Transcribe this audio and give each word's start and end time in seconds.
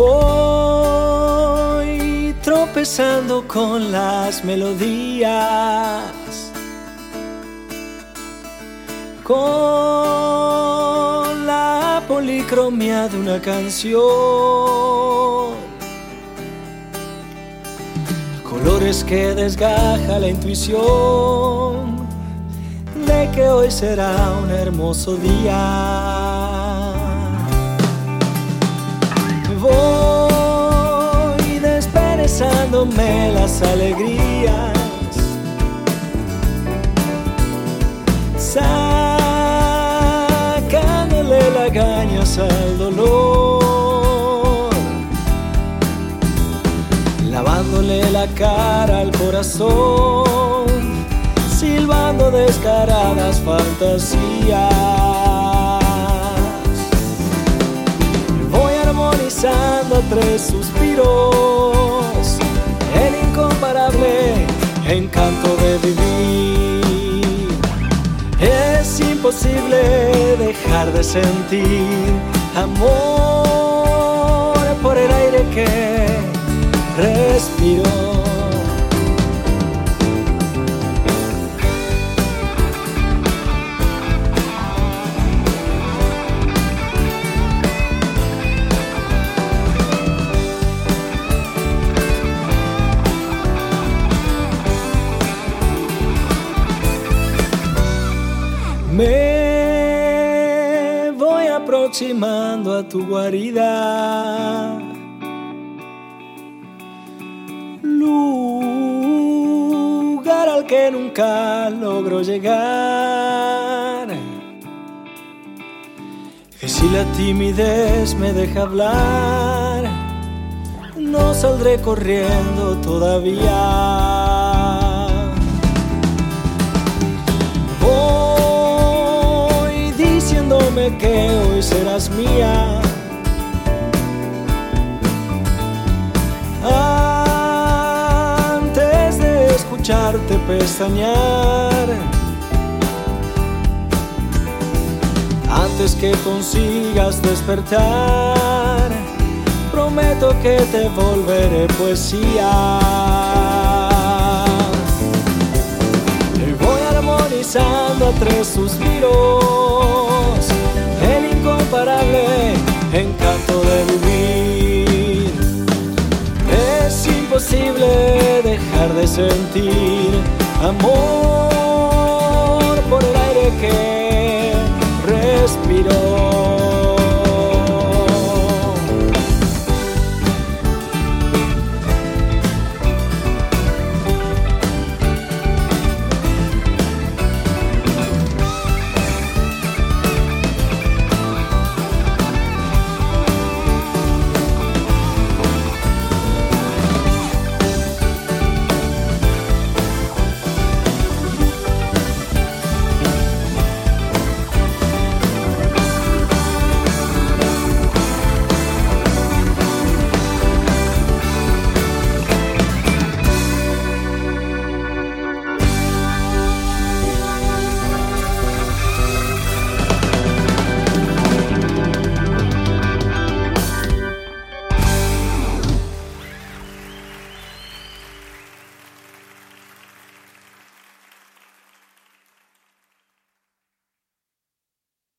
Voy 0.00 1.92
tropezando 2.42 3.46
con 3.46 3.92
las 3.92 4.42
melodías, 4.42 6.02
con 9.22 9.36
la 11.46 12.02
policromía 12.08 13.08
de 13.08 13.18
una 13.18 13.38
canción, 13.42 14.00
colores 18.48 19.04
que 19.04 19.34
desgaja 19.34 20.18
la 20.18 20.28
intuición 20.28 22.08
de 23.06 23.30
que 23.34 23.46
hoy 23.50 23.70
será 23.70 24.32
un 24.42 24.50
hermoso 24.50 25.16
día. 25.16 26.59
Desperezándome 32.90 33.32
las 33.32 33.62
alegrías. 33.62 34.72
Sacándole 38.38 39.10
lagañas 41.50 42.38
al 42.38 42.78
dolor. 42.78 44.70
Lavándole 47.30 48.10
la 48.10 48.26
cara 48.28 49.00
al 49.00 49.10
corazón. 49.12 50.66
Silbando 51.58 52.30
descaradas 52.30 53.40
fantasías. 53.40 54.70
Voy 58.50 58.74
armonizando 58.84 60.02
tres 60.08 60.50
suspiros, 60.50 62.19
incomparable 63.30 64.46
encanto 64.86 65.56
de 65.56 65.78
vivir. 65.78 67.48
Es 68.40 69.00
imposible 69.00 70.36
dejar 70.38 70.92
de 70.92 71.04
sentir 71.04 71.86
amor 72.56 72.88
por 74.82 74.96
el 74.96 75.12
aire 75.12 75.44
que 75.54 75.66
respiro. 76.96 78.09
Me 99.00 99.08
voy 101.16 101.46
aproximando 101.46 102.76
a 102.76 102.86
tu 102.86 103.06
guarida. 103.06 104.78
Lugar 107.82 108.90
al 110.50 110.66
que 110.66 110.90
nunca 110.90 111.70
logro 111.70 112.20
llegar. 112.20 114.08
Y 116.60 116.68
si 116.68 116.86
la 116.90 117.04
timidez 117.12 118.14
me 118.16 118.34
deja 118.34 118.60
hablar, 118.62 119.84
no 120.98 121.32
saldré 121.32 121.80
corriendo 121.80 122.76
todavía. 122.82 124.09
Que 130.98 131.30
hoy 131.30 131.62
serás 131.62 132.10
mía. 132.10 132.80
Antes 138.54 139.18
de 139.18 139.54
escucharte 139.54 140.38
pestañear. 140.46 141.88
Antes 145.50 145.94
que 145.94 146.12
consigas 146.24 147.20
despertar, 147.22 148.90
prometo 149.72 150.34
que 150.42 150.58
te 150.72 150.88
volveré 150.90 151.66
poesía. 151.78 152.78
Y 156.36 156.52
voy 156.52 156.80
armonizando 156.94 158.08
a 158.08 158.12
tres 158.20 158.46
suspiros 158.46 159.39
de 168.88 169.06
sentir 169.06 170.10
amor 170.62 171.49